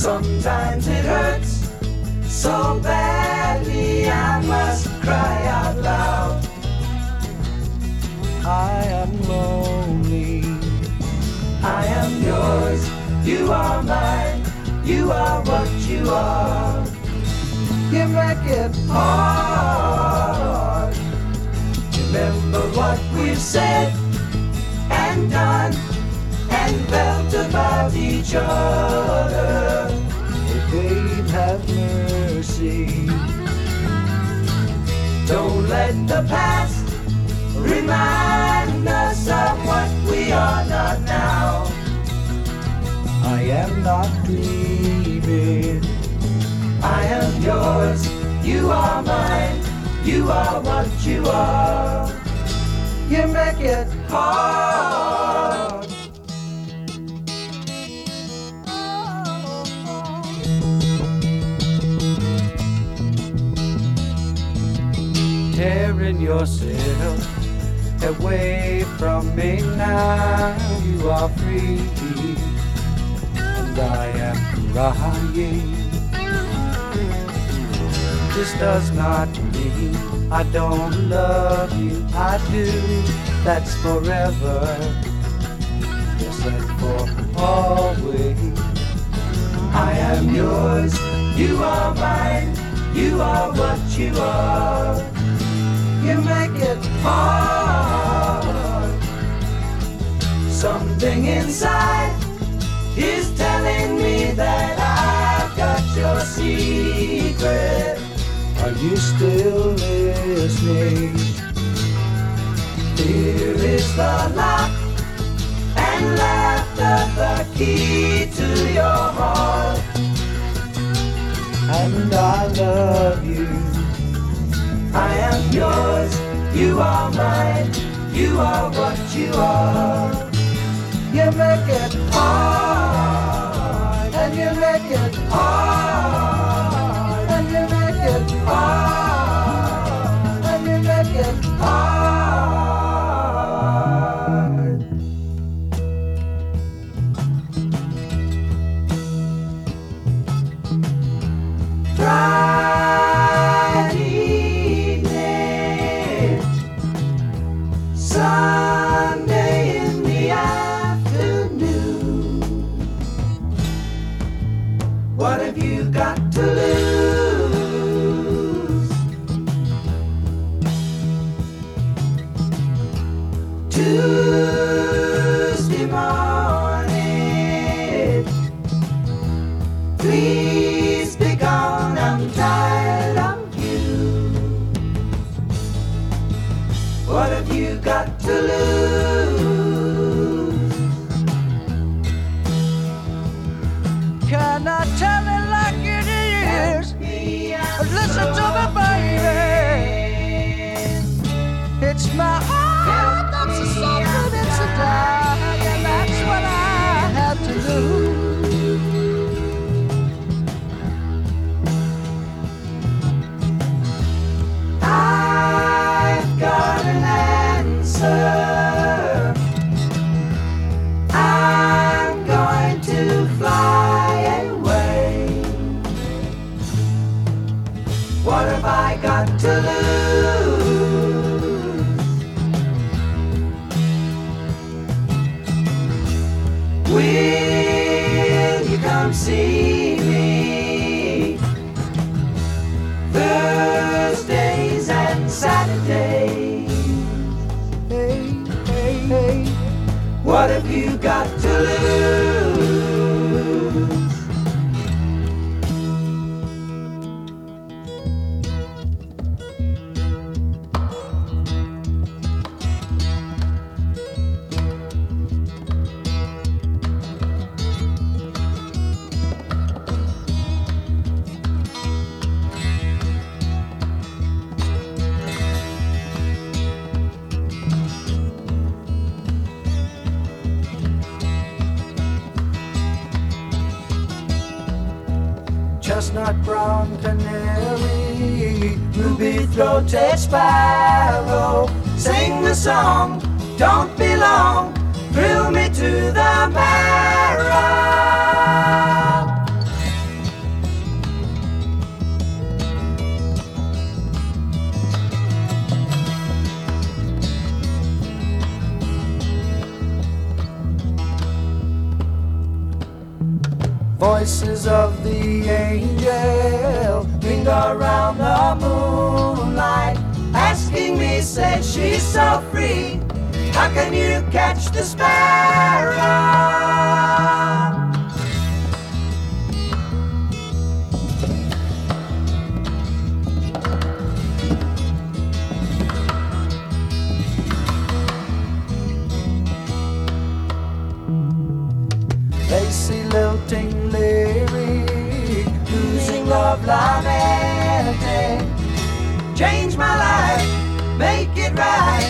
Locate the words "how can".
323.52-323.92